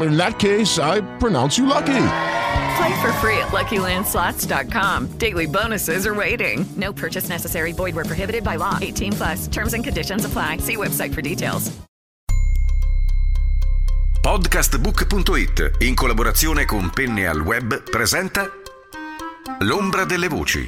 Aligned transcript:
in 0.00 0.16
that 0.16 0.38
case, 0.38 0.78
I 0.78 1.02
pronounce 1.18 1.58
you 1.58 1.66
lucky. 1.66 2.06
Play 2.76 3.00
for 3.00 3.12
free 3.20 3.38
at 3.38 3.52
LuckyLandSlots.com. 3.52 5.18
Daily 5.18 5.46
bonuses 5.46 6.06
are 6.06 6.14
waiting. 6.14 6.64
No 6.76 6.92
purchase 6.92 7.28
necessary. 7.28 7.72
Void 7.72 7.94
were 7.94 8.04
prohibited 8.04 8.42
by 8.42 8.56
law. 8.56 8.78
18 8.80 9.12
plus. 9.12 9.48
Terms 9.48 9.74
and 9.74 9.84
conditions 9.84 10.24
apply. 10.24 10.58
See 10.58 10.76
website 10.76 11.14
for 11.14 11.22
details. 11.22 11.70
Podcastbook.it, 14.24 15.82
in 15.82 15.94
collaborazione 15.94 16.64
con 16.64 16.88
Penne 16.88 17.26
al 17.26 17.40
Web, 17.40 17.82
presenta 17.90 18.50
L'ombra 19.58 20.06
delle 20.06 20.28
voci. 20.28 20.66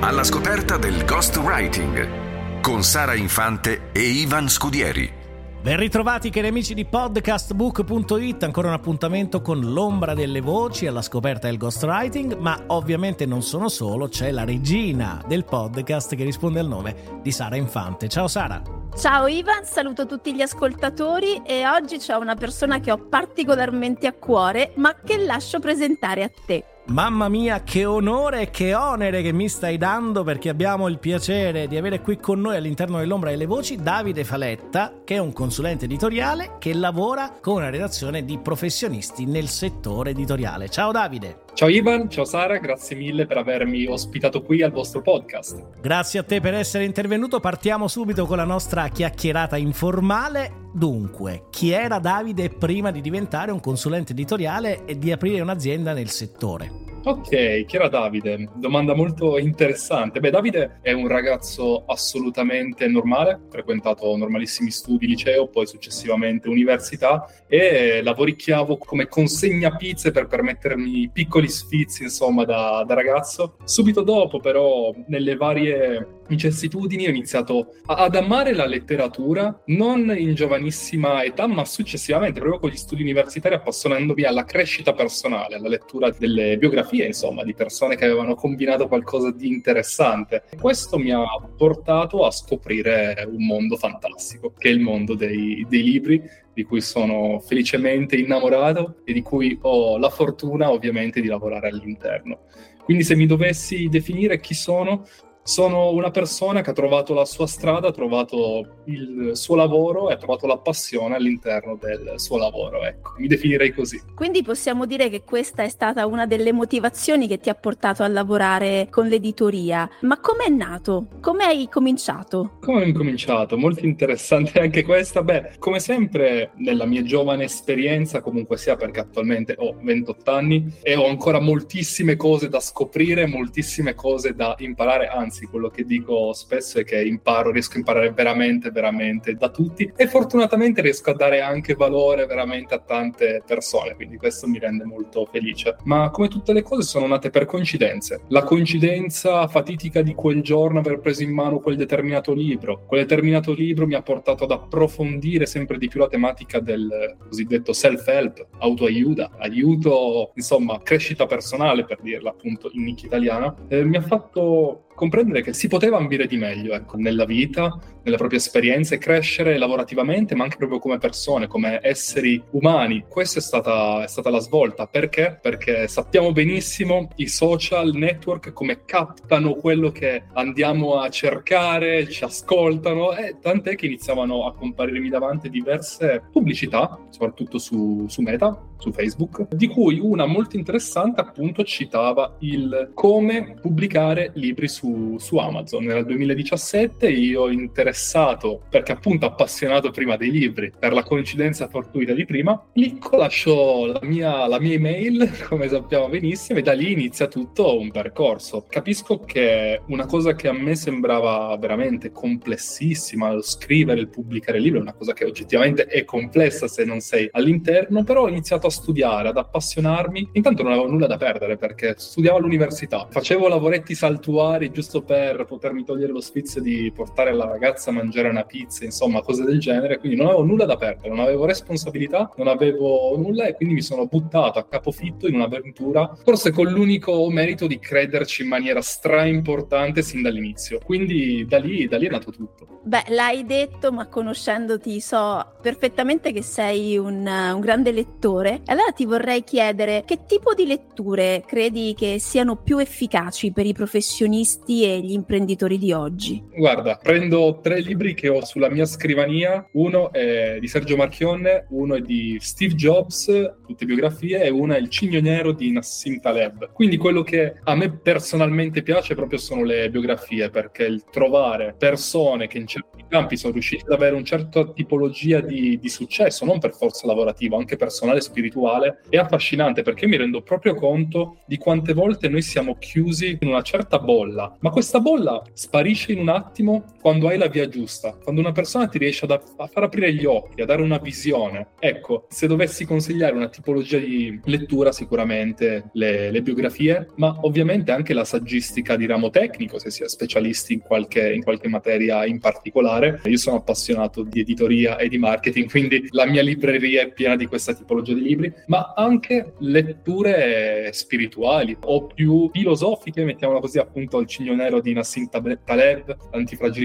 Alla 0.00 0.24
scoperta 0.24 0.78
del 0.78 1.04
ghostwriting 1.04 2.60
con 2.62 2.82
Sara 2.82 3.14
Infante 3.14 3.90
e 3.92 4.00
Ivan 4.00 4.48
Scudieri. 4.48 5.23
Ben 5.64 5.78
ritrovati 5.78 6.28
cari 6.28 6.48
amici 6.48 6.74
di 6.74 6.84
podcastbook.it, 6.84 8.42
ancora 8.42 8.68
un 8.68 8.74
appuntamento 8.74 9.40
con 9.40 9.60
l'ombra 9.60 10.12
delle 10.12 10.42
voci 10.42 10.86
alla 10.86 11.00
scoperta 11.00 11.46
del 11.46 11.56
ghostwriting, 11.56 12.36
ma 12.36 12.64
ovviamente 12.66 13.24
non 13.24 13.40
sono 13.40 13.70
solo, 13.70 14.08
c'è 14.08 14.30
la 14.30 14.44
regina 14.44 15.24
del 15.26 15.46
podcast 15.46 16.16
che 16.16 16.22
risponde 16.22 16.60
al 16.60 16.68
nome 16.68 17.18
di 17.22 17.32
Sara 17.32 17.56
Infante. 17.56 18.08
Ciao 18.08 18.28
Sara! 18.28 18.60
Ciao 18.94 19.26
Ivan, 19.26 19.64
saluto 19.64 20.04
tutti 20.04 20.34
gli 20.34 20.42
ascoltatori 20.42 21.40
e 21.46 21.66
oggi 21.66 21.96
c'è 21.96 22.14
una 22.14 22.34
persona 22.34 22.78
che 22.78 22.92
ho 22.92 22.98
particolarmente 22.98 24.06
a 24.06 24.12
cuore, 24.12 24.72
ma 24.74 24.94
che 25.02 25.16
lascio 25.16 25.60
presentare 25.60 26.24
a 26.24 26.30
te. 26.44 26.73
Mamma 26.86 27.30
mia, 27.30 27.62
che 27.62 27.86
onore 27.86 28.42
e 28.42 28.50
che 28.50 28.74
onere 28.74 29.22
che 29.22 29.32
mi 29.32 29.48
stai 29.48 29.78
dando 29.78 30.22
perché 30.22 30.50
abbiamo 30.50 30.86
il 30.86 30.98
piacere 30.98 31.66
di 31.66 31.78
avere 31.78 32.02
qui 32.02 32.18
con 32.18 32.40
noi 32.40 32.56
all'interno 32.56 32.98
dell'ombra 32.98 33.30
delle 33.30 33.46
voci 33.46 33.76
Davide 33.76 34.22
Faletta, 34.22 34.92
che 35.02 35.14
è 35.14 35.18
un 35.18 35.32
consulente 35.32 35.86
editoriale 35.86 36.56
che 36.58 36.74
lavora 36.74 37.38
con 37.40 37.56
una 37.56 37.70
redazione 37.70 38.26
di 38.26 38.38
professionisti 38.38 39.24
nel 39.24 39.48
settore 39.48 40.10
editoriale. 40.10 40.68
Ciao 40.68 40.92
Davide. 40.92 41.43
Ciao 41.54 41.68
Ivan, 41.68 42.10
ciao 42.10 42.24
Sara, 42.24 42.58
grazie 42.58 42.96
mille 42.96 43.26
per 43.26 43.36
avermi 43.36 43.86
ospitato 43.86 44.42
qui 44.42 44.60
al 44.62 44.72
vostro 44.72 45.02
podcast. 45.02 45.78
Grazie 45.80 46.18
a 46.18 46.24
te 46.24 46.40
per 46.40 46.52
essere 46.52 46.84
intervenuto. 46.84 47.38
Partiamo 47.38 47.86
subito 47.86 48.26
con 48.26 48.38
la 48.38 48.44
nostra 48.44 48.88
chiacchierata 48.88 49.56
informale. 49.56 50.70
Dunque, 50.72 51.44
chi 51.50 51.70
era 51.70 52.00
Davide 52.00 52.48
prima 52.48 52.90
di 52.90 53.00
diventare 53.00 53.52
un 53.52 53.60
consulente 53.60 54.10
editoriale 54.10 54.84
e 54.84 54.98
di 54.98 55.12
aprire 55.12 55.42
un'azienda 55.42 55.92
nel 55.92 56.10
settore? 56.10 56.93
Ok, 57.06 57.66
chi 57.66 57.76
era 57.76 57.88
Davide? 57.88 58.48
Domanda 58.54 58.94
molto 58.94 59.36
interessante. 59.36 60.20
Beh, 60.20 60.30
Davide 60.30 60.78
è 60.80 60.92
un 60.92 61.06
ragazzo 61.06 61.84
assolutamente 61.84 62.88
normale, 62.88 63.42
frequentato 63.50 64.16
normalissimi 64.16 64.70
studi, 64.70 65.06
liceo, 65.06 65.48
poi 65.48 65.66
successivamente 65.66 66.48
università 66.48 67.28
e 67.46 68.00
lavoricchiavo 68.02 68.78
come 68.78 69.06
consegna 69.06 69.76
pizze 69.76 70.12
per 70.12 70.28
permettermi 70.28 71.10
piccoli 71.12 71.50
sfizi, 71.50 72.04
insomma, 72.04 72.46
da, 72.46 72.82
da 72.86 72.94
ragazzo. 72.94 73.58
Subito 73.64 74.00
dopo, 74.00 74.40
però, 74.40 74.90
nelle 75.08 75.36
varie 75.36 76.22
vicissitudini 76.26 77.06
ho 77.06 77.10
iniziato 77.10 77.74
ad 77.86 78.14
amare 78.14 78.54
la 78.54 78.66
letteratura, 78.66 79.62
non 79.66 80.14
in 80.16 80.34
giovanissima 80.34 81.22
età, 81.22 81.46
ma 81.46 81.64
successivamente, 81.64 82.40
proprio 82.40 82.60
con 82.60 82.70
gli 82.70 82.76
studi 82.76 83.02
universitari, 83.02 83.54
appassionandomi 83.54 84.22
alla 84.24 84.44
crescita 84.44 84.92
personale, 84.92 85.56
alla 85.56 85.68
lettura 85.68 86.10
delle 86.10 86.56
biografie 86.56 87.06
insomma, 87.06 87.44
di 87.44 87.54
persone 87.54 87.96
che 87.96 88.04
avevano 88.04 88.34
combinato 88.34 88.88
qualcosa 88.88 89.30
di 89.30 89.48
interessante. 89.48 90.44
Questo 90.60 90.98
mi 90.98 91.10
ha 91.10 91.24
portato 91.56 92.24
a 92.24 92.30
scoprire 92.30 93.26
un 93.28 93.44
mondo 93.44 93.76
fantastico, 93.76 94.52
che 94.56 94.68
è 94.68 94.72
il 94.72 94.80
mondo 94.80 95.14
dei, 95.14 95.64
dei 95.68 95.82
libri, 95.82 96.22
di 96.54 96.62
cui 96.62 96.80
sono 96.80 97.40
felicemente 97.40 98.16
innamorato 98.16 99.00
e 99.04 99.12
di 99.12 99.22
cui 99.22 99.58
ho 99.62 99.98
la 99.98 100.08
fortuna 100.08 100.70
ovviamente 100.70 101.20
di 101.20 101.26
lavorare 101.26 101.68
all'interno. 101.68 102.42
Quindi 102.84 103.02
se 103.02 103.16
mi 103.16 103.26
dovessi 103.26 103.88
definire 103.88 104.40
chi 104.40 104.54
sono, 104.54 105.06
sono 105.44 105.90
una 105.90 106.10
persona 106.10 106.62
che 106.62 106.70
ha 106.70 106.72
trovato 106.72 107.12
la 107.12 107.26
sua 107.26 107.46
strada, 107.46 107.88
ha 107.88 107.92
trovato 107.92 108.80
il 108.86 109.32
suo 109.34 109.54
lavoro 109.54 110.08
e 110.08 110.14
ha 110.14 110.16
trovato 110.16 110.46
la 110.46 110.56
passione 110.56 111.16
all'interno 111.16 111.76
del 111.76 112.14
suo 112.16 112.38
lavoro. 112.38 112.82
Ecco, 112.82 113.12
mi 113.18 113.26
definirei 113.26 113.70
così. 113.72 114.00
Quindi 114.14 114.42
possiamo 114.42 114.86
dire 114.86 115.10
che 115.10 115.22
questa 115.22 115.62
è 115.62 115.68
stata 115.68 116.06
una 116.06 116.26
delle 116.26 116.52
motivazioni 116.52 117.28
che 117.28 117.38
ti 117.38 117.50
ha 117.50 117.54
portato 117.54 118.02
a 118.02 118.08
lavorare 118.08 118.88
con 118.90 119.06
l'editoria. 119.06 119.88
Ma 120.00 120.18
come 120.18 120.44
è 120.44 120.50
nato? 120.50 121.08
Come 121.20 121.44
hai 121.44 121.68
cominciato? 121.68 122.56
Come 122.60 122.80
ho 122.80 122.84
incominciato? 122.84 123.58
Molto 123.58 123.84
interessante 123.84 124.60
anche 124.60 124.82
questa. 124.82 125.22
Beh, 125.22 125.56
come 125.58 125.78
sempre 125.78 126.52
nella 126.56 126.86
mia 126.86 127.02
giovane 127.02 127.44
esperienza, 127.44 128.22
comunque 128.22 128.56
sia 128.56 128.76
perché 128.76 129.00
attualmente 129.00 129.54
ho 129.58 129.76
28 129.78 130.30
anni 130.30 130.72
e 130.82 130.96
ho 130.96 131.06
ancora 131.06 131.38
moltissime 131.38 132.16
cose 132.16 132.48
da 132.48 132.60
scoprire, 132.60 133.26
moltissime 133.26 133.94
cose 133.94 134.34
da 134.34 134.54
imparare, 134.58 135.08
anzi 135.08 135.32
anzi 135.34 135.46
quello 135.46 135.68
che 135.68 135.84
dico 135.84 136.32
spesso 136.32 136.78
è 136.78 136.84
che 136.84 137.02
imparo, 137.02 137.50
riesco 137.50 137.74
a 137.74 137.78
imparare 137.78 138.12
veramente, 138.12 138.70
veramente 138.70 139.34
da 139.34 139.48
tutti 139.48 139.92
e 139.96 140.06
fortunatamente 140.06 140.80
riesco 140.80 141.10
a 141.10 141.14
dare 141.14 141.40
anche 141.40 141.74
valore 141.74 142.24
veramente 142.26 142.74
a 142.74 142.78
tante 142.78 143.42
persone, 143.44 143.96
quindi 143.96 144.16
questo 144.16 144.46
mi 144.46 144.60
rende 144.60 144.84
molto 144.84 145.26
felice. 145.30 145.76
Ma 145.84 146.10
come 146.10 146.28
tutte 146.28 146.52
le 146.52 146.62
cose 146.62 146.82
sono 146.82 147.08
nate 147.08 147.30
per 147.30 147.46
coincidenze. 147.46 148.22
La 148.28 148.44
coincidenza 148.44 149.48
fatidica 149.48 150.02
di 150.02 150.14
quel 150.14 150.40
giorno 150.40 150.78
aver 150.78 151.00
preso 151.00 151.24
in 151.24 151.32
mano 151.32 151.58
quel 151.58 151.76
determinato 151.76 152.32
libro. 152.32 152.84
Quel 152.86 153.00
determinato 153.00 153.52
libro 153.52 153.86
mi 153.86 153.94
ha 153.94 154.02
portato 154.02 154.44
ad 154.44 154.52
approfondire 154.52 155.46
sempre 155.46 155.78
di 155.78 155.88
più 155.88 155.98
la 155.98 156.06
tematica 156.06 156.60
del 156.60 157.16
cosiddetto 157.26 157.72
self-help, 157.72 158.46
autoaiuta, 158.58 159.32
aiuto, 159.38 160.30
insomma, 160.36 160.80
crescita 160.80 161.26
personale 161.26 161.84
per 161.84 162.00
dirla 162.00 162.30
appunto 162.30 162.70
in 162.72 162.84
nicchia 162.84 163.08
italiana. 163.08 163.54
Eh, 163.68 163.84
mi 163.84 163.96
ha 163.96 164.02
fatto 164.02 164.83
comprendere 164.94 165.42
che 165.42 165.52
si 165.52 165.68
poteva 165.68 165.96
ambire 165.96 166.26
di 166.26 166.36
meglio 166.36 166.74
ecco, 166.74 166.96
nella 166.96 167.24
vita, 167.24 167.78
nelle 168.04 168.16
proprie 168.16 168.38
esperienze, 168.38 168.98
crescere 168.98 169.58
lavorativamente, 169.58 170.34
ma 170.34 170.44
anche 170.44 170.56
proprio 170.56 170.78
come 170.78 170.98
persone, 170.98 171.46
come 171.46 171.80
esseri 171.82 172.42
umani. 172.50 173.04
Questa 173.08 173.38
è 173.38 173.42
stata, 173.42 174.04
è 174.04 174.08
stata 174.08 174.30
la 174.30 174.40
svolta. 174.40 174.86
Perché? 174.86 175.38
Perché 175.40 175.88
sappiamo 175.88 176.32
benissimo 176.32 177.08
i 177.16 177.26
social 177.28 177.92
network 177.94 178.52
come 178.52 178.84
captano 178.84 179.54
quello 179.54 179.90
che 179.90 180.24
andiamo 180.34 180.98
a 181.00 181.08
cercare, 181.08 182.08
ci 182.08 182.24
ascoltano, 182.24 183.14
e 183.14 183.36
tant'è 183.40 183.74
che 183.74 183.86
iniziavano 183.86 184.46
a 184.46 184.54
comparirmi 184.54 185.08
davanti 185.08 185.50
diverse 185.50 186.22
pubblicità, 186.30 186.98
soprattutto 187.10 187.58
su, 187.58 188.04
su 188.08 188.22
Meta, 188.22 188.60
su 188.78 188.92
Facebook, 188.92 189.54
di 189.54 189.68
cui 189.68 189.98
una 190.00 190.26
molto 190.26 190.56
interessante 190.56 191.20
appunto 191.20 191.64
citava 191.64 192.36
il 192.40 192.90
come 192.92 193.54
pubblicare 193.60 194.32
libri 194.34 194.68
su, 194.68 194.83
su 195.18 195.36
Amazon. 195.36 195.84
Nel 195.84 196.04
2017 196.04 197.08
io 197.08 197.48
interessato, 197.48 198.62
perché 198.68 198.92
appunto 198.92 199.26
appassionato 199.26 199.90
prima 199.90 200.16
dei 200.16 200.30
libri, 200.30 200.72
per 200.76 200.92
la 200.92 201.02
coincidenza 201.02 201.68
fortuita 201.68 202.12
di 202.12 202.24
prima, 202.24 202.60
clicco, 202.72 203.16
lascio 203.16 203.86
la 203.86 204.00
mia, 204.02 204.46
la 204.46 204.60
mia 204.60 204.74
email, 204.74 205.30
come 205.48 205.68
sappiamo 205.68 206.08
benissimo, 206.08 206.58
e 206.58 206.62
da 206.62 206.72
lì 206.72 206.92
inizia 206.92 207.26
tutto 207.26 207.78
un 207.78 207.90
percorso. 207.90 208.66
Capisco 208.68 209.20
che 209.20 209.80
una 209.86 210.06
cosa 210.06 210.34
che 210.34 210.48
a 210.48 210.52
me 210.52 210.74
sembrava 210.74 211.56
veramente 211.58 212.10
complessissima, 212.10 213.32
lo 213.32 213.42
scrivere, 213.42 214.00
il 214.00 214.08
pubblicare 214.08 214.58
il 214.58 214.64
libro, 214.64 214.78
è 214.78 214.82
una 214.82 214.94
cosa 214.94 215.12
che 215.12 215.24
oggettivamente 215.24 215.86
è 215.86 216.04
complessa 216.04 216.68
se 216.68 216.84
non 216.84 217.00
sei 217.00 217.28
all'interno, 217.32 218.04
però 218.04 218.22
ho 218.22 218.28
iniziato 218.28 218.66
a 218.66 218.70
studiare, 218.70 219.28
ad 219.28 219.36
appassionarmi. 219.36 220.30
Intanto 220.32 220.62
non 220.62 220.72
avevo 220.72 220.88
nulla 220.88 221.06
da 221.06 221.16
perdere 221.16 221.56
perché 221.56 221.94
studiavo 221.96 222.38
all'università, 222.38 223.06
facevo 223.10 223.48
lavoretti 223.48 223.94
saltuari 223.94 224.70
giusto 224.74 225.02
per 225.02 225.44
potermi 225.46 225.84
togliere 225.84 226.12
lo 226.12 226.20
sfizio 226.20 226.60
di 226.60 226.92
portare 226.94 227.32
la 227.32 227.46
ragazza 227.46 227.90
a 227.90 227.92
mangiare 227.92 228.28
una 228.28 228.44
pizza, 228.44 228.84
insomma, 228.84 229.22
cose 229.22 229.44
del 229.44 229.60
genere. 229.60 229.98
Quindi 229.98 230.18
non 230.18 230.26
avevo 230.26 230.44
nulla 230.44 230.66
da 230.66 230.76
perdere, 230.76 231.08
non 231.08 231.20
avevo 231.20 231.46
responsabilità, 231.46 232.30
non 232.36 232.48
avevo 232.48 233.16
nulla 233.16 233.46
e 233.46 233.54
quindi 233.54 233.74
mi 233.74 233.82
sono 233.82 234.06
buttato 234.06 234.58
a 234.58 234.64
capofitto 234.64 235.28
in 235.28 235.36
un'avventura, 235.36 236.18
forse 236.24 236.50
con 236.50 236.66
l'unico 236.66 237.30
merito 237.30 237.66
di 237.66 237.78
crederci 237.78 238.42
in 238.42 238.48
maniera 238.48 238.82
stra 238.82 239.24
importante 239.24 240.02
sin 240.02 240.22
dall'inizio. 240.22 240.80
Quindi 240.84 241.46
da 241.46 241.58
lì, 241.58 241.86
da 241.86 241.96
lì 241.96 242.06
è 242.06 242.10
nato 242.10 242.32
tutto. 242.32 242.80
Beh, 242.82 243.04
l'hai 243.08 243.46
detto, 243.46 243.92
ma 243.92 244.08
conoscendoti 244.08 245.00
so 245.00 245.52
perfettamente 245.62 246.32
che 246.32 246.42
sei 246.42 246.98
un, 246.98 247.26
un 247.26 247.60
grande 247.60 247.92
lettore. 247.92 248.62
Allora 248.66 248.90
ti 248.90 249.04
vorrei 249.06 249.44
chiedere 249.44 250.02
che 250.04 250.26
tipo 250.26 250.52
di 250.54 250.66
letture 250.66 251.44
credi 251.46 251.94
che 251.96 252.18
siano 252.18 252.56
più 252.56 252.78
efficaci 252.78 253.52
per 253.52 253.66
i 253.66 253.72
professionisti 253.72 254.63
e 254.66 255.00
gli 255.00 255.12
imprenditori 255.12 255.78
di 255.78 255.92
oggi? 255.92 256.42
Guarda, 256.56 256.98
prendo 257.02 257.60
tre 257.62 257.80
libri 257.80 258.14
che 258.14 258.28
ho 258.28 258.44
sulla 258.44 258.70
mia 258.70 258.84
scrivania. 258.84 259.66
Uno 259.72 260.12
è 260.12 260.58
di 260.60 260.68
Sergio 260.68 260.96
Marchionne, 260.96 261.66
uno 261.70 261.96
è 261.96 262.00
di 262.00 262.38
Steve 262.40 262.74
Jobs, 262.74 263.26
tutte 263.66 263.84
biografie, 263.84 264.42
e 264.42 264.50
uno 264.50 264.74
è 264.74 264.78
Il 264.78 264.88
Cigno 264.88 265.20
Nero 265.20 265.52
di 265.52 265.70
Nassim 265.72 266.20
Taleb. 266.20 266.72
Quindi 266.72 266.96
quello 266.96 267.22
che 267.22 267.54
a 267.62 267.74
me 267.74 267.90
personalmente 267.90 268.82
piace 268.82 269.14
proprio 269.14 269.38
sono 269.38 269.64
le 269.64 269.90
biografie, 269.90 270.50
perché 270.50 270.84
il 270.84 271.04
trovare 271.10 271.74
persone 271.78 272.46
che 272.46 272.58
in 272.58 272.66
certi 272.66 273.04
campi 273.08 273.36
sono 273.36 273.52
riusciti 273.52 273.84
ad 273.84 273.92
avere 273.92 274.14
una 274.14 274.24
certa 274.24 274.66
tipologia 274.72 275.40
di, 275.40 275.78
di 275.78 275.88
successo, 275.88 276.44
non 276.44 276.58
per 276.58 276.74
forza 276.74 277.06
lavorativo, 277.06 277.56
anche 277.56 277.76
personale 277.76 278.18
e 278.18 278.22
spirituale, 278.22 279.00
è 279.08 279.16
affascinante 279.16 279.82
perché 279.82 280.06
mi 280.06 280.16
rendo 280.16 280.42
proprio 280.42 280.74
conto 280.74 281.38
di 281.46 281.56
quante 281.58 281.92
volte 281.92 282.28
noi 282.28 282.42
siamo 282.42 282.76
chiusi 282.78 283.38
in 283.40 283.48
una 283.48 283.62
certa 283.62 283.98
bolla, 283.98 284.53
ma 284.60 284.70
questa 284.70 285.00
bolla 285.00 285.42
sparisce 285.52 286.12
in 286.12 286.20
un 286.20 286.28
attimo 286.28 286.84
quando 287.04 287.28
hai 287.28 287.36
la 287.36 287.48
via 287.48 287.68
giusta, 287.68 288.16
quando 288.22 288.40
una 288.40 288.52
persona 288.52 288.88
ti 288.88 288.96
riesce 288.96 289.26
a, 289.26 289.42
a 289.58 289.66
far 289.66 289.82
aprire 289.82 290.14
gli 290.14 290.24
occhi, 290.24 290.62
a 290.62 290.64
dare 290.64 290.80
una 290.80 290.96
visione. 290.96 291.72
Ecco, 291.78 292.24
se 292.30 292.46
dovessi 292.46 292.86
consigliare 292.86 293.36
una 293.36 293.50
tipologia 293.50 293.98
di 293.98 294.40
lettura, 294.44 294.90
sicuramente 294.90 295.90
le, 295.92 296.30
le 296.30 296.40
biografie, 296.40 297.08
ma 297.16 297.36
ovviamente 297.42 297.92
anche 297.92 298.14
la 298.14 298.24
saggistica 298.24 298.96
di 298.96 299.04
ramo 299.04 299.28
tecnico, 299.28 299.78
se 299.78 299.90
si 299.90 300.02
è 300.02 300.08
specialisti 300.08 300.72
in 300.72 300.80
qualche, 300.80 301.30
in 301.30 301.42
qualche 301.42 301.68
materia 301.68 302.24
in 302.24 302.38
particolare. 302.38 303.20
Io 303.24 303.36
sono 303.36 303.56
appassionato 303.56 304.22
di 304.22 304.40
editoria 304.40 304.96
e 304.96 305.08
di 305.08 305.18
marketing, 305.18 305.68
quindi 305.68 306.08
la 306.08 306.24
mia 306.24 306.40
libreria 306.40 307.02
è 307.02 307.12
piena 307.12 307.36
di 307.36 307.44
questa 307.44 307.74
tipologia 307.74 308.14
di 308.14 308.22
libri, 308.22 308.50
ma 308.68 308.94
anche 308.96 309.52
letture 309.58 310.88
spirituali 310.94 311.76
o 311.82 312.06
più 312.06 312.48
filosofiche, 312.50 313.24
mettiamola 313.24 313.60
così, 313.60 313.76
appunto 313.78 314.20
il 314.20 314.26
Cigno 314.26 314.54
Nero 314.54 314.80
di 314.80 314.94
Nassim 314.94 315.28
Taleb, 315.28 316.16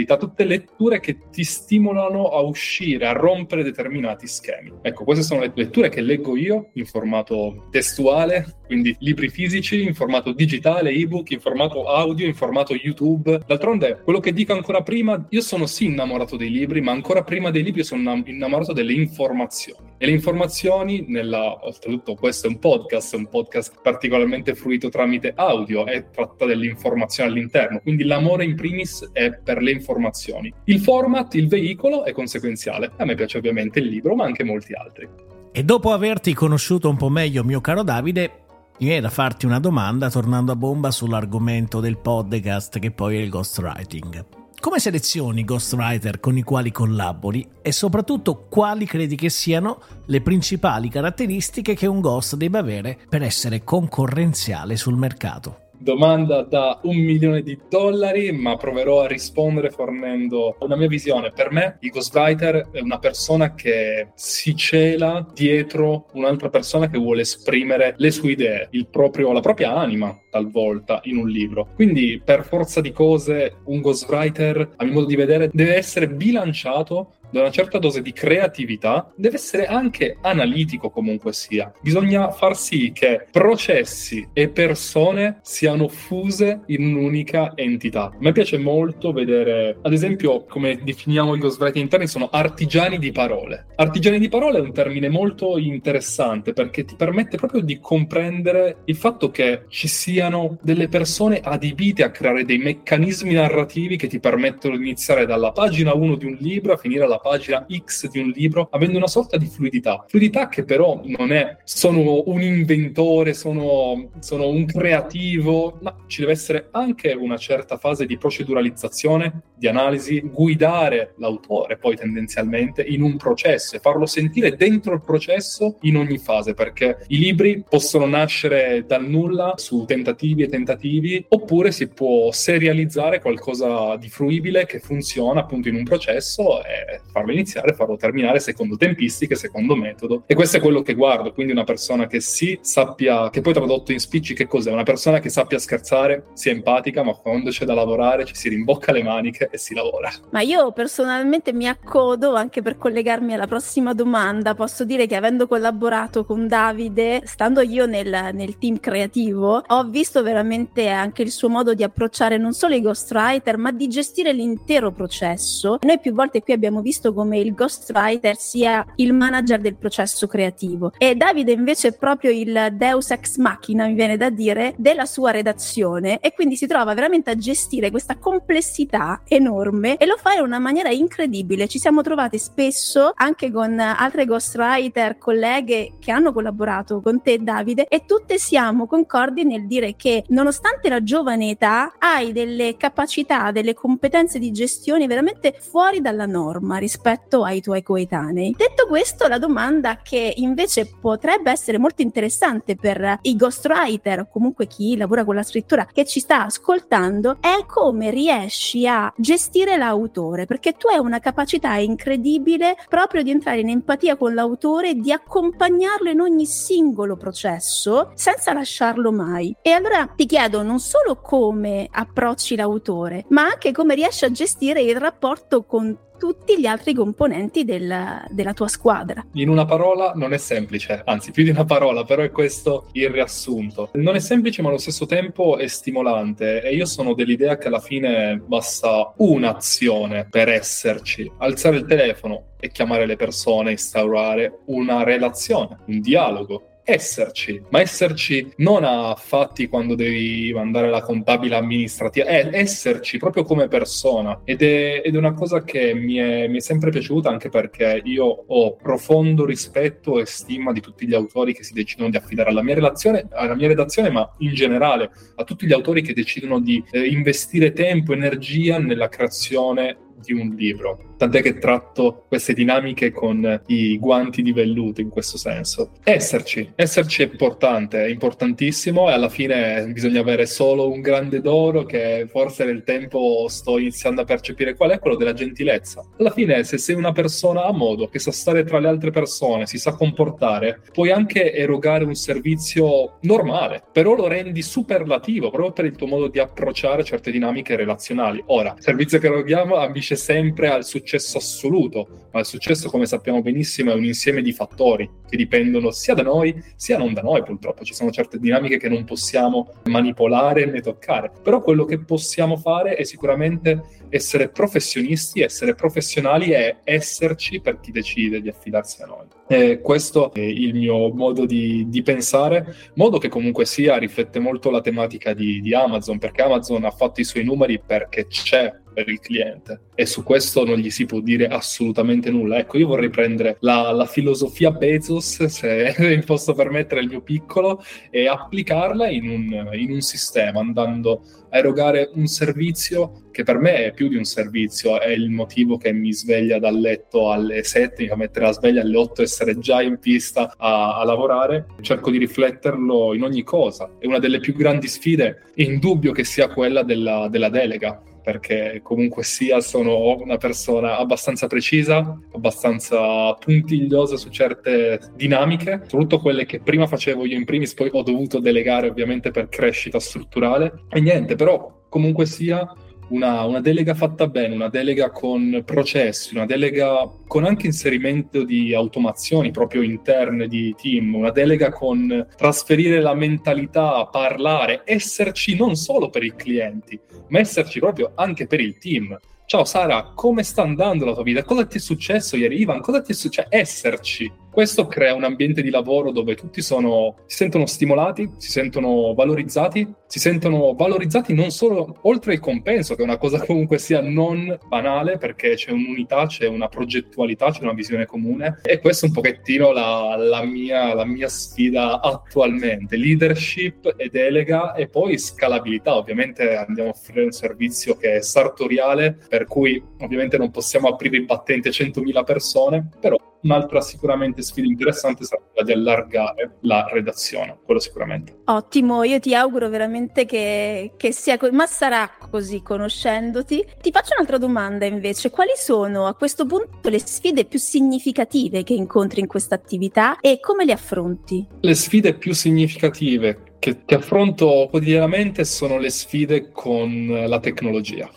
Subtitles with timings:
[0.09, 4.73] l'antifragilità, tutte letture che ti stimolano a uscire, a rompere determinati schemi.
[4.81, 9.95] Ecco, queste sono le letture che leggo io in formato testuale, quindi libri fisici, in
[9.95, 13.39] formato digitale, ebook, in formato audio, in formato YouTube.
[13.47, 17.49] D'altronde, quello che dico ancora prima, io sono sì innamorato dei libri, ma ancora prima
[17.49, 19.87] dei libri sono innamorato delle informazioni.
[19.97, 25.33] E le informazioni, nella, oltretutto questo è un podcast, è un podcast particolarmente fruito tramite
[25.35, 30.53] audio e tratta dell'informazione all'interno, quindi l'amore in primis è per le informazioni.
[30.65, 32.91] Il format, il veicolo è conseguenziale.
[32.97, 35.09] A me piace ovviamente il libro, ma anche molti altri.
[35.51, 38.48] E dopo averti conosciuto un po' meglio, mio caro Davide,
[38.79, 43.19] mi viene da farti una domanda tornando a bomba sull'argomento del podcast che poi è
[43.19, 44.25] il ghostwriting.
[44.57, 50.21] Come selezioni i ghostwriter con i quali collabori e soprattutto quali credi che siano le
[50.21, 55.68] principali caratteristiche che un ghost debba avere per essere concorrenziale sul mercato?
[55.79, 61.31] Domanda da un milione di dollari, ma proverò a rispondere fornendo una mia visione.
[61.31, 67.21] Per me, il ghostwriter è una persona che si cela dietro un'altra persona che vuole
[67.21, 71.69] esprimere le sue idee, proprio, la propria anima talvolta in un libro.
[71.75, 77.13] Quindi, per forza di cose, un ghostwriter, a mio modo di vedere, deve essere bilanciato
[77.31, 81.71] da una certa dose di creatività, deve essere anche analitico comunque sia.
[81.81, 88.05] Bisogna far sì che processi e persone siano fuse in un'unica entità.
[88.05, 93.11] A me piace molto vedere, ad esempio, come definiamo i ghostwriting interni, sono artigiani di
[93.11, 93.67] parole.
[93.75, 98.95] Artigiani di parole è un termine molto interessante perché ti permette proprio di comprendere il
[98.95, 104.75] fatto che ci siano delle persone adibite a creare dei meccanismi narrativi che ti permettono
[104.75, 108.29] di iniziare dalla pagina 1 di un libro a finire alla pagina X di un
[108.29, 110.05] libro, avendo una sorta di fluidità.
[110.07, 116.33] Fluidità che però non è sono un inventore, sono, sono un creativo, ma ci deve
[116.33, 123.17] essere anche una certa fase di proceduralizzazione, di analisi, guidare l'autore poi tendenzialmente in un
[123.17, 128.85] processo e farlo sentire dentro il processo in ogni fase, perché i libri possono nascere
[128.85, 135.41] dal nulla su tentativi e tentativi, oppure si può serializzare qualcosa di fruibile che funziona
[135.41, 140.23] appunto in un processo e farlo iniziare, farlo terminare secondo tempistiche, secondo metodo.
[140.25, 143.91] E questo è quello che guardo, quindi una persona che sì sappia, che poi tradotto
[143.91, 144.71] in spicci che cos'è?
[144.71, 148.91] Una persona che sappia scherzare, sia empatica, ma quando c'è da lavorare ci si rimbocca
[148.91, 150.11] le maniche e si lavora.
[150.31, 154.55] Ma io personalmente mi accodo anche per collegarmi alla prossima domanda.
[154.55, 160.21] Posso dire che avendo collaborato con Davide, stando io nel, nel team creativo, ho visto
[160.23, 164.91] veramente anche il suo modo di approcciare non solo i ghostwriter, ma di gestire l'intero
[164.91, 165.77] processo.
[165.81, 170.27] Noi più volte qui abbiamo visto visto come il ghostwriter sia il manager del processo
[170.27, 175.05] creativo e Davide invece è proprio il deus ex machina, mi viene da dire, della
[175.05, 180.33] sua redazione e quindi si trova veramente a gestire questa complessità enorme e lo fa
[180.33, 181.69] in una maniera incredibile.
[181.69, 187.87] Ci siamo trovati spesso anche con altre ghostwriter, colleghe che hanno collaborato con te Davide
[187.87, 193.73] e tutte siamo concordi nel dire che nonostante la giovane età hai delle capacità, delle
[193.73, 198.55] competenze di gestione veramente fuori dalla norma rispetto ai tuoi coetanei.
[198.57, 204.65] Detto questo, la domanda che invece potrebbe essere molto interessante per i ghostwriter o comunque
[204.65, 210.47] chi lavora con la scrittura che ci sta ascoltando è come riesci a gestire l'autore,
[210.47, 216.09] perché tu hai una capacità incredibile proprio di entrare in empatia con l'autore, di accompagnarlo
[216.09, 219.55] in ogni singolo processo senza lasciarlo mai.
[219.61, 224.81] E allora ti chiedo non solo come approcci l'autore, ma anche come riesci a gestire
[224.81, 229.25] il rapporto con tutti gli altri componenti del- della tua squadra.
[229.33, 233.09] In una parola non è semplice, anzi più di una parola, però è questo il
[233.09, 233.89] riassunto.
[233.93, 237.79] Non è semplice ma allo stesso tempo è stimolante e io sono dell'idea che alla
[237.79, 245.79] fine basta un'azione per esserci, alzare il telefono e chiamare le persone, instaurare una relazione,
[245.87, 252.49] un dialogo esserci, ma esserci non a fatti quando devi mandare la contabile amministrativa, è
[252.51, 256.61] esserci proprio come persona ed è, ed è una cosa che mi è, mi è
[256.61, 261.63] sempre piaciuta anche perché io ho profondo rispetto e stima di tutti gli autori che
[261.63, 265.65] si decidono di affidare alla mia relazione, alla mia redazione, ma in generale a tutti
[265.65, 271.08] gli autori che decidono di eh, investire tempo, energia nella creazione di un libro.
[271.19, 275.91] Tant'è che tratto queste dinamiche con i guanti di velluto in questo senso.
[276.05, 281.83] Esserci, esserci è importante, è importantissimo e alla fine bisogna avere solo un grande d'oro
[281.83, 286.01] che forse nel tempo sto iniziando a percepire qual è quello della gentilezza.
[286.19, 289.67] Alla fine se sei una persona a modo, che sa stare tra le altre persone,
[289.67, 295.83] si sa comportare, puoi anche erogare un servizio normale, però lo rendi superlativo proprio per
[295.83, 298.41] il tuo modo di approcciare certe dinamiche relazionali.
[298.45, 303.41] Ora, il servizio che eroghiamo ambisce sempre al successo assoluto, ma il successo, come sappiamo
[303.41, 307.43] benissimo, è un insieme di fattori che dipendono sia da noi sia non da noi,
[307.43, 307.83] purtroppo.
[307.83, 312.95] Ci sono certe dinamiche che non possiamo manipolare né toccare, però quello che possiamo fare
[312.95, 319.38] è sicuramente essere professionisti, essere professionali e esserci per chi decide di affidarsi a noi.
[319.51, 324.69] E questo è il mio modo di, di pensare, modo che comunque sia riflette molto
[324.69, 329.09] la tematica di, di Amazon, perché Amazon ha fatto i suoi numeri perché c'è per
[329.09, 332.59] il cliente e su questo non gli si può dire assolutamente nulla.
[332.59, 337.83] Ecco, io vorrei prendere la, la filosofia Bezos, se mi posso permettere il mio piccolo,
[338.11, 343.85] e applicarla in un, in un sistema, andando a erogare un servizio che per me
[343.85, 348.03] è più di un servizio, è il motivo che mi sveglia dal letto alle 7,
[348.03, 351.67] mi fa mettere la sveglia alle 8 e essere già in pista a, a lavorare.
[351.81, 353.91] Cerco di rifletterlo in ogni cosa.
[353.99, 358.81] E una delle più grandi sfide è indubbio che sia quella della, della delega perché
[358.83, 366.59] comunque sia sono una persona abbastanza precisa, abbastanza puntigliosa su certe dinamiche, soprattutto quelle che
[366.59, 370.83] prima facevo io in primis, poi ho dovuto delegare ovviamente per crescita strutturale.
[370.89, 372.71] E niente, però comunque sia
[373.09, 378.73] una, una, delega fatta bene, una delega con processi, una delega con anche inserimento di
[378.73, 386.09] automazioni proprio interne di team, una delega con trasferire la mentalità, parlare, esserci non solo
[386.09, 386.99] per i clienti,
[387.29, 389.17] ma esserci proprio anche per il team.
[389.45, 391.43] Ciao Sara, come sta andando la tua vita?
[391.43, 392.59] Cosa ti è successo ieri?
[392.59, 393.47] Ivan, cosa ti è successo?
[393.49, 394.31] Esserci.
[394.51, 399.87] Questo crea un ambiente di lavoro dove tutti sono, si sentono stimolati, si sentono valorizzati,
[400.07, 404.57] si sentono valorizzati non solo oltre il compenso, che è una cosa comunque sia non
[404.67, 408.59] banale, perché c'è un'unità, c'è una progettualità, c'è una visione comune.
[408.63, 412.97] E questa è un pochettino la, la, mia, la mia sfida attualmente.
[412.97, 415.95] Leadership e delega e poi scalabilità.
[415.95, 421.17] Ovviamente andiamo a offrire un servizio che è sartoriale, per cui ovviamente non possiamo aprire
[421.17, 426.85] i battenti a 100.000 persone, però Un'altra sicuramente sfida interessante sarà quella di allargare la
[426.91, 428.39] redazione, quello sicuramente.
[428.45, 433.65] Ottimo, io ti auguro veramente che, che sia così, ma sarà così conoscendoti.
[433.79, 438.73] Ti faccio un'altra domanda invece, quali sono a questo punto le sfide più significative che
[438.73, 441.47] incontri in questa attività e come le affronti?
[441.61, 448.09] Le sfide più significative che, che, affronto quotidianamente sono le sfide con la tecnologia.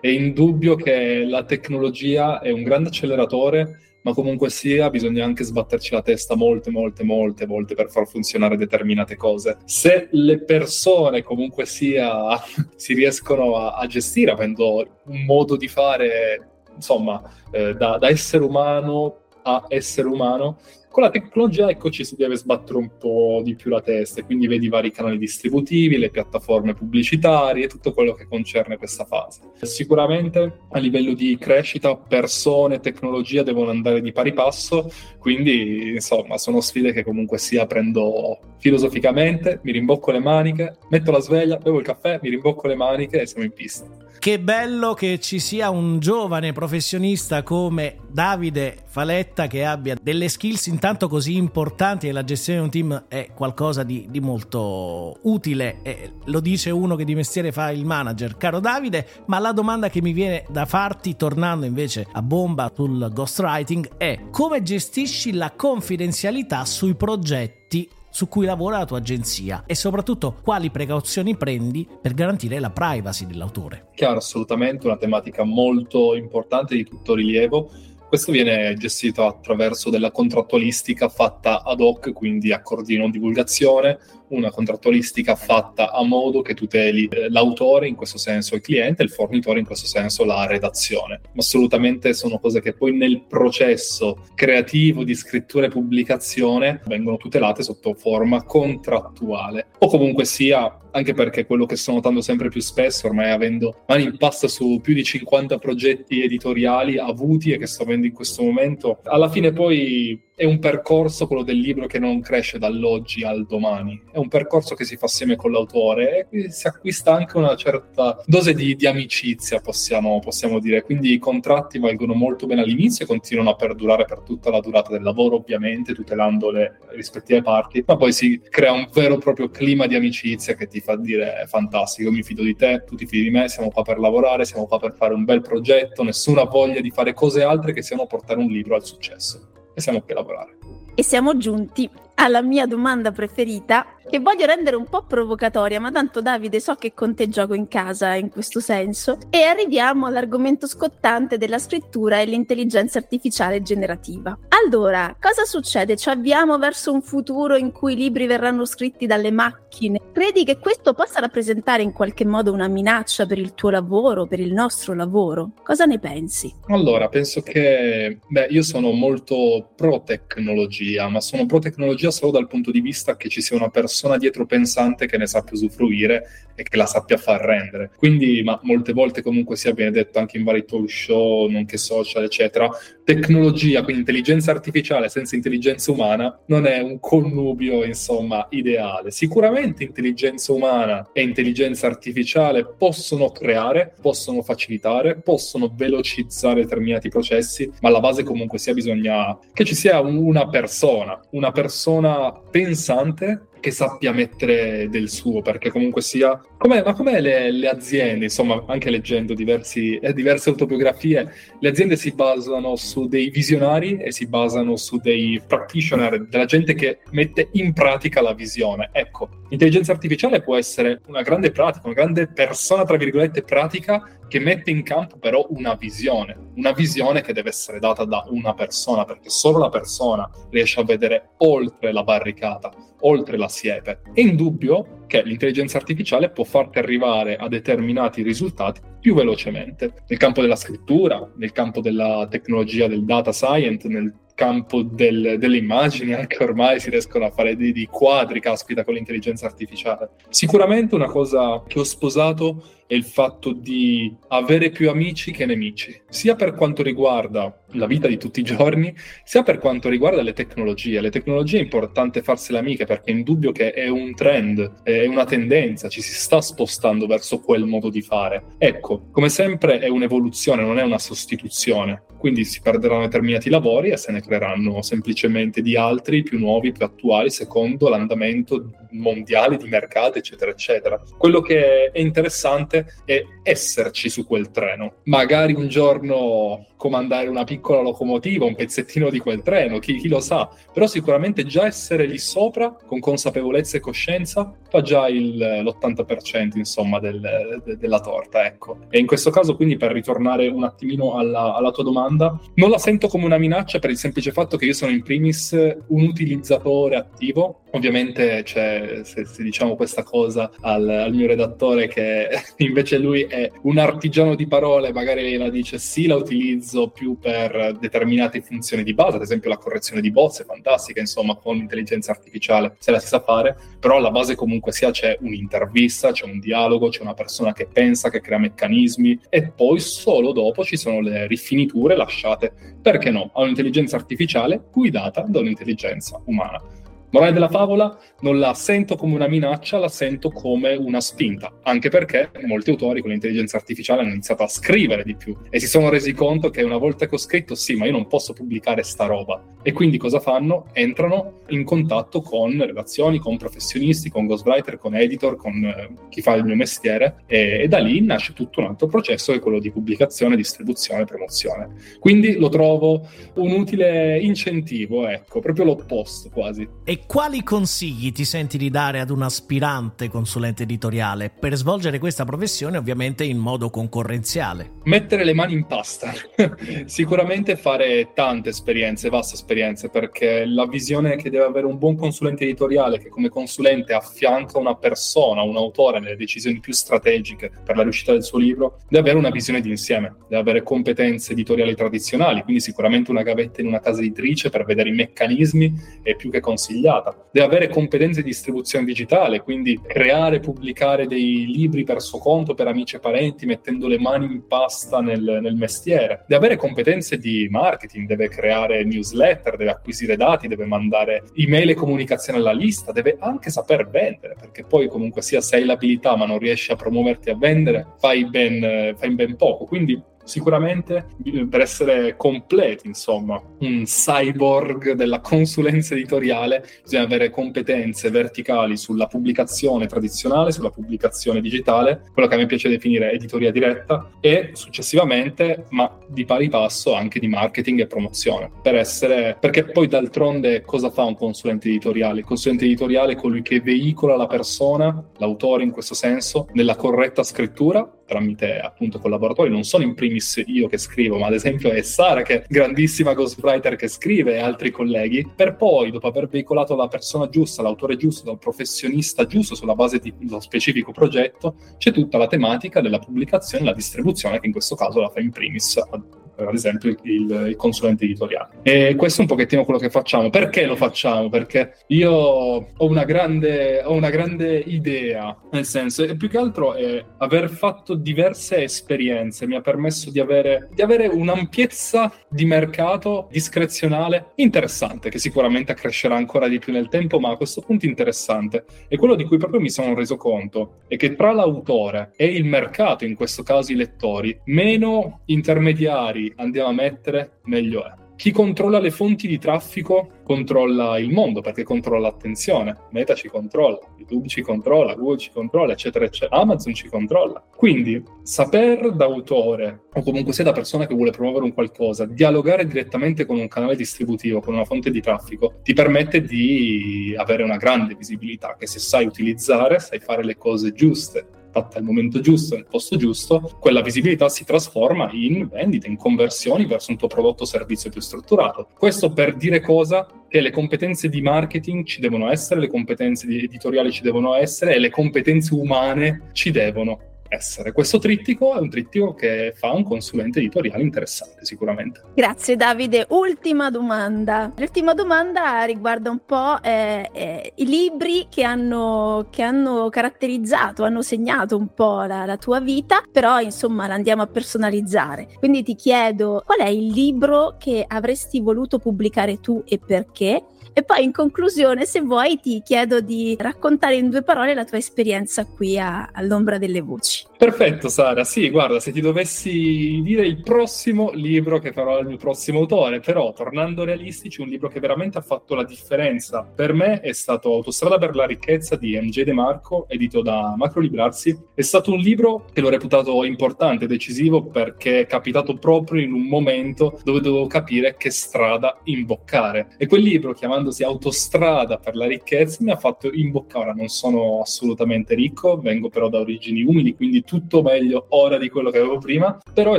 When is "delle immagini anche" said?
245.38-246.42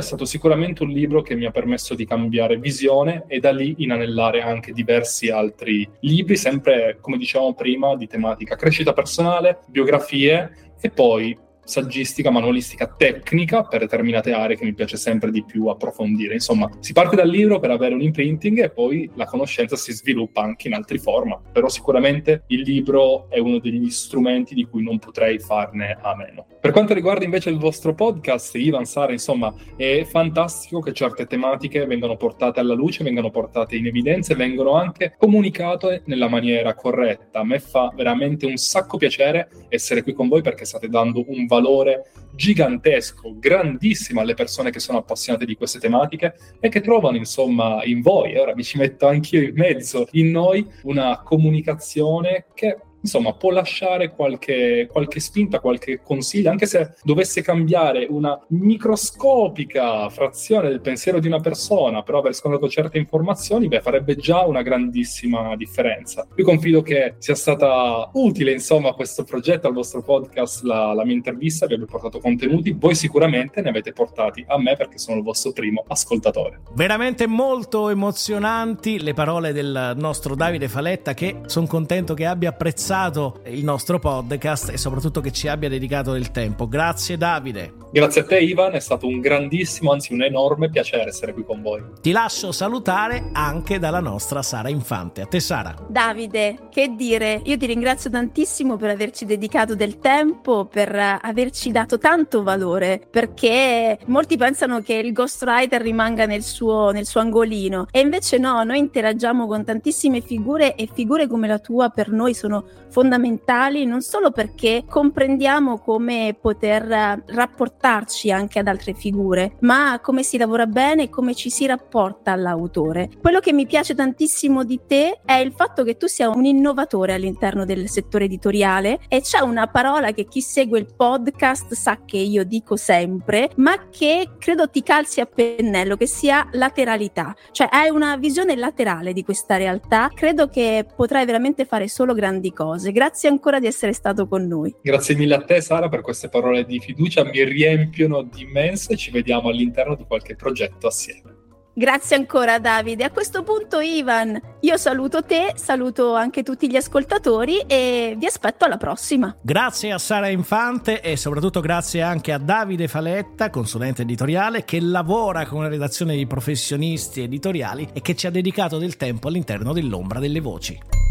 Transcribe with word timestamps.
stato 0.00 0.24
sicuramente 0.24 0.82
un 0.82 0.90
libro 0.90 1.22
che 1.22 1.34
mi 1.34 1.44
ha 1.44 1.50
permesso 1.50 1.94
di 1.94 2.06
cambiare 2.06 2.58
visione 2.58 3.24
e 3.28 3.38
da 3.38 3.52
lì 3.52 3.76
inanellare 3.78 4.40
anche 4.40 4.72
diversi 4.72 5.28
altri 5.28 5.88
libri, 6.00 6.36
sempre 6.36 6.98
come 7.00 7.18
dicevamo 7.18 7.54
prima, 7.54 7.94
di 7.96 8.06
tematica 8.06 8.56
crescita 8.56 8.92
personale, 8.92 9.60
biografie 9.68 10.74
e 10.80 10.90
poi 10.90 11.36
saggistica, 11.68 12.30
manualistica 12.30 12.86
tecnica 12.86 13.62
per 13.62 13.80
determinate 13.80 14.32
aree 14.32 14.56
che 14.56 14.64
mi 14.64 14.74
piace 14.74 14.96
sempre 14.96 15.30
di 15.30 15.44
più 15.44 15.66
approfondire. 15.66 16.34
Insomma, 16.34 16.68
si 16.80 16.92
parte 16.92 17.14
dal 17.14 17.28
libro 17.28 17.60
per 17.60 17.70
avere 17.70 17.94
un 17.94 18.00
imprinting 18.00 18.62
e 18.62 18.70
poi 18.70 19.10
la 19.14 19.26
conoscenza 19.26 19.76
si 19.76 19.92
sviluppa 19.92 20.40
anche 20.40 20.68
in 20.68 20.74
altri 20.74 20.98
format, 20.98 21.40
però 21.52 21.68
sicuramente 21.68 22.44
il 22.48 22.60
libro 22.60 23.28
è 23.28 23.38
uno 23.38 23.58
degli 23.58 23.90
strumenti 23.90 24.54
di 24.54 24.64
cui 24.64 24.82
non 24.82 24.98
potrei 24.98 25.38
farne 25.38 25.98
a 26.00 26.16
meno. 26.16 26.46
Per 26.68 26.76
quanto 26.76 26.92
riguarda 26.92 27.24
invece 27.24 27.48
il 27.48 27.56
vostro 27.56 27.94
podcast, 27.94 28.54
Ivan 28.56 28.84
Sara, 28.84 29.12
insomma, 29.12 29.54
è 29.74 30.04
fantastico 30.04 30.80
che 30.80 30.92
certe 30.92 31.24
tematiche 31.24 31.86
vengano 31.86 32.18
portate 32.18 32.60
alla 32.60 32.74
luce, 32.74 33.02
vengano 33.02 33.30
portate 33.30 33.74
in 33.74 33.86
evidenza 33.86 34.34
e 34.34 34.36
vengono 34.36 34.74
anche 34.74 35.14
comunicate 35.16 36.02
nella 36.04 36.28
maniera 36.28 36.74
corretta. 36.74 37.38
A 37.38 37.44
me 37.44 37.58
fa 37.58 37.90
veramente 37.96 38.44
un 38.44 38.58
sacco 38.58 38.98
piacere 38.98 39.48
essere 39.70 40.02
qui 40.02 40.12
con 40.12 40.28
voi 40.28 40.42
perché 40.42 40.66
state 40.66 40.90
dando 40.90 41.24
un 41.28 41.46
valore 41.46 42.10
gigantesco, 42.34 43.36
grandissimo 43.38 44.20
alle 44.20 44.34
persone 44.34 44.70
che 44.70 44.78
sono 44.78 44.98
appassionate 44.98 45.46
di 45.46 45.56
queste 45.56 45.78
tematiche 45.78 46.34
e 46.60 46.68
che 46.68 46.82
trovano 46.82 47.16
insomma 47.16 47.82
in 47.84 48.02
voi, 48.02 48.32
e 48.32 48.40
ora 48.40 48.54
mi 48.54 48.62
ci 48.62 48.76
metto 48.76 49.06
anch'io 49.06 49.40
in 49.40 49.54
mezzo, 49.54 50.06
in 50.10 50.30
noi 50.30 50.66
una 50.82 51.22
comunicazione 51.24 52.44
che 52.52 52.76
insomma, 53.08 53.32
può 53.32 53.50
lasciare 53.50 54.10
qualche, 54.10 54.86
qualche, 54.90 55.18
spinta, 55.18 55.60
qualche 55.60 56.00
consiglio, 56.02 56.50
anche 56.50 56.66
se 56.66 56.94
dovesse 57.02 57.40
cambiare 57.40 58.06
una 58.08 58.38
microscopica 58.48 60.08
frazione 60.10 60.68
del 60.68 60.82
pensiero 60.82 61.18
di 61.18 61.26
una 61.26 61.40
persona, 61.40 62.02
però 62.02 62.18
aver 62.18 62.34
scontato 62.34 62.68
certe 62.68 62.98
informazioni, 62.98 63.68
beh, 63.68 63.80
farebbe 63.80 64.16
già 64.16 64.44
una 64.44 64.62
grandissima 64.62 65.56
differenza. 65.56 66.26
Io 66.36 66.44
confido 66.44 66.82
che 66.82 67.14
sia 67.18 67.34
stata 67.34 68.10
utile, 68.12 68.52
insomma, 68.52 68.92
questo 68.92 69.24
progetto, 69.24 69.66
al 69.66 69.72
vostro 69.72 70.02
podcast, 70.02 70.62
la, 70.62 70.92
la 70.92 71.04
mia 71.04 71.14
intervista, 71.14 71.66
vi 71.66 71.74
abbia 71.74 71.86
portato 71.86 72.20
contenuti, 72.20 72.72
voi 72.72 72.94
sicuramente 72.94 73.62
ne 73.62 73.70
avete 73.70 73.92
portati 73.92 74.44
a 74.46 74.60
me 74.60 74.76
perché 74.76 74.98
sono 74.98 75.16
il 75.16 75.22
vostro 75.22 75.52
primo 75.52 75.84
ascoltatore. 75.88 76.60
Veramente 76.74 77.26
molto 77.26 77.88
emozionanti 77.88 79.00
le 79.00 79.14
parole 79.14 79.52
del 79.52 79.94
nostro 79.96 80.34
Davide 80.34 80.68
Faletta 80.68 81.14
che 81.14 81.40
sono 81.46 81.66
contento 81.66 82.12
che 82.14 82.26
abbia 82.26 82.50
apprezzato 82.50 82.97
apprezzato 82.98 83.40
il 83.46 83.62
nostro 83.62 83.98
podcast 83.98 84.70
e 84.70 84.76
soprattutto 84.76 85.20
che 85.20 85.30
ci 85.30 85.46
abbia 85.46 85.68
dedicato 85.68 86.12
del 86.12 86.30
tempo. 86.30 86.68
Grazie 86.68 87.16
Davide. 87.16 87.74
Grazie 87.90 88.20
a 88.20 88.24
te 88.24 88.38
Ivan, 88.40 88.74
è 88.74 88.80
stato 88.80 89.06
un 89.06 89.20
grandissimo, 89.20 89.92
anzi 89.92 90.12
un 90.12 90.22
enorme 90.22 90.68
piacere 90.68 91.04
essere 91.04 91.32
qui 91.32 91.44
con 91.44 91.62
voi. 91.62 91.82
Ti 92.02 92.10
lascio 92.10 92.52
salutare 92.52 93.30
anche 93.32 93.78
dalla 93.78 94.00
nostra 94.00 94.42
Sara 94.42 94.68
Infante. 94.68 95.22
A 95.22 95.26
te 95.26 95.40
Sara. 95.40 95.74
Davide, 95.88 96.68
che 96.70 96.94
dire, 96.94 97.40
io 97.44 97.56
ti 97.56 97.64
ringrazio 97.64 98.10
tantissimo 98.10 98.76
per 98.76 98.90
averci 98.90 99.24
dedicato 99.24 99.74
del 99.74 99.98
tempo, 99.98 100.66
per 100.66 100.94
averci 101.22 101.70
dato 101.70 101.96
tanto 101.96 102.42
valore, 102.42 103.00
perché 103.10 103.98
molti 104.06 104.36
pensano 104.36 104.80
che 104.82 104.94
il 104.94 105.12
ghostwriter 105.12 105.80
rimanga 105.80 106.26
nel 106.26 106.42
suo, 106.42 106.90
nel 106.90 107.06
suo 107.06 107.20
angolino 107.20 107.86
e 107.90 108.00
invece 108.00 108.36
no, 108.36 108.62
noi 108.64 108.78
interagiamo 108.78 109.46
con 109.46 109.64
tantissime 109.64 110.20
figure 110.20 110.74
e 110.74 110.88
figure 110.92 111.26
come 111.26 111.46
la 111.46 111.58
tua 111.58 111.88
per 111.88 112.10
noi 112.10 112.34
sono 112.34 112.64
fondamentali 112.90 113.84
non 113.84 114.00
solo 114.00 114.30
perché 114.30 114.84
comprendiamo 114.88 115.78
come 115.78 116.36
poter 116.40 117.22
rapportarci 117.26 118.30
anche 118.30 118.58
ad 118.58 118.66
altre 118.66 118.94
figure, 118.94 119.56
ma 119.60 120.00
come 120.02 120.22
si 120.22 120.38
lavora 120.38 120.66
bene 120.66 121.04
e 121.04 121.08
come 121.10 121.34
ci 121.34 121.50
si 121.50 121.66
rapporta 121.66 122.32
all'autore. 122.32 123.10
Quello 123.20 123.40
che 123.40 123.52
mi 123.52 123.66
piace 123.66 123.94
tantissimo 123.94 124.64
di 124.64 124.80
te 124.86 125.20
è 125.24 125.34
il 125.34 125.52
fatto 125.52 125.84
che 125.84 125.96
tu 125.96 126.06
sia 126.06 126.28
un 126.28 126.44
innovatore 126.44 127.14
all'interno 127.14 127.64
del 127.64 127.88
settore 127.88 128.24
editoriale 128.24 129.00
e 129.08 129.20
c'è 129.20 129.40
una 129.40 129.66
parola 129.66 130.12
che 130.12 130.24
chi 130.24 130.40
segue 130.40 130.78
il 130.78 130.88
podcast 130.94 131.74
sa 131.74 132.00
che 132.04 132.18
io 132.18 132.44
dico 132.44 132.76
sempre, 132.76 133.50
ma 133.56 133.88
che 133.90 134.30
credo 134.38 134.68
ti 134.68 134.82
calzi 134.82 135.20
a 135.20 135.26
pennello, 135.26 135.96
che 135.96 136.06
sia 136.06 136.48
lateralità, 136.52 137.34
cioè 137.52 137.68
hai 137.70 137.90
una 137.90 138.16
visione 138.16 138.56
laterale 138.56 139.12
di 139.12 139.24
questa 139.24 139.56
realtà, 139.56 140.10
credo 140.14 140.48
che 140.48 140.86
potrai 140.96 141.24
veramente 141.24 141.64
fare 141.64 141.88
solo 141.88 142.14
grandi 142.14 142.52
cose 142.52 142.77
cose. 142.78 142.92
Grazie 142.92 143.28
ancora 143.28 143.58
di 143.58 143.66
essere 143.66 143.92
stato 143.92 144.26
con 144.26 144.46
noi. 144.46 144.74
Grazie 144.80 145.16
mille 145.16 145.34
a 145.34 145.42
te 145.42 145.60
Sara 145.60 145.88
per 145.88 146.00
queste 146.00 146.28
parole 146.28 146.64
di 146.64 146.78
fiducia, 146.78 147.24
mi 147.24 147.44
riempiono 147.44 148.22
di 148.22 148.42
immenso 148.42 148.92
e 148.92 148.96
ci 148.96 149.10
vediamo 149.10 149.48
all'interno 149.48 149.94
di 149.96 150.04
qualche 150.06 150.36
progetto 150.36 150.86
assieme. 150.86 151.36
Grazie 151.78 152.16
ancora 152.16 152.58
Davide. 152.58 153.04
A 153.04 153.10
questo 153.12 153.44
punto 153.44 153.78
Ivan, 153.78 154.40
io 154.62 154.76
saluto 154.76 155.22
te, 155.22 155.52
saluto 155.54 156.14
anche 156.14 156.42
tutti 156.42 156.68
gli 156.68 156.74
ascoltatori 156.74 157.60
e 157.68 158.16
vi 158.18 158.26
aspetto 158.26 158.64
alla 158.64 158.78
prossima. 158.78 159.36
Grazie 159.40 159.92
a 159.92 159.98
Sara 159.98 160.28
Infante 160.28 161.00
e 161.00 161.16
soprattutto 161.16 161.60
grazie 161.60 162.02
anche 162.02 162.32
a 162.32 162.38
Davide 162.38 162.88
Faletta, 162.88 163.50
consulente 163.50 164.02
editoriale, 164.02 164.64
che 164.64 164.80
lavora 164.80 165.46
con 165.46 165.58
una 165.58 165.68
redazione 165.68 166.16
di 166.16 166.26
professionisti 166.26 167.22
editoriali 167.22 167.90
e 167.92 168.00
che 168.00 168.16
ci 168.16 168.26
ha 168.26 168.30
dedicato 168.30 168.78
del 168.78 168.96
tempo 168.96 169.28
all'interno 169.28 169.72
dell'ombra 169.72 170.18
delle 170.18 170.40
voci. 170.40 171.06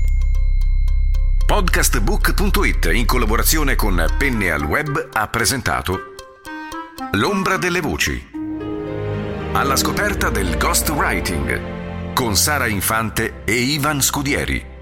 Podcastbook.it 1.48 2.90
in 2.92 3.06
collaborazione 3.06 3.76
con 3.76 4.06
Penne 4.18 4.52
al 4.52 4.64
Web 4.64 5.12
ha 5.14 5.30
presentato 5.30 6.14
L'ombra 7.14 7.56
delle 7.56 7.80
voci. 7.80 8.22
Alla 9.54 9.78
scoperta 9.78 10.30
del 10.30 10.58
ghostwriting 10.58 12.14
con 12.14 12.36
Sara 12.36 12.68
Infante 12.68 13.44
e 13.46 13.54
Ivan 13.54 14.02
Scudieri. 14.02 14.77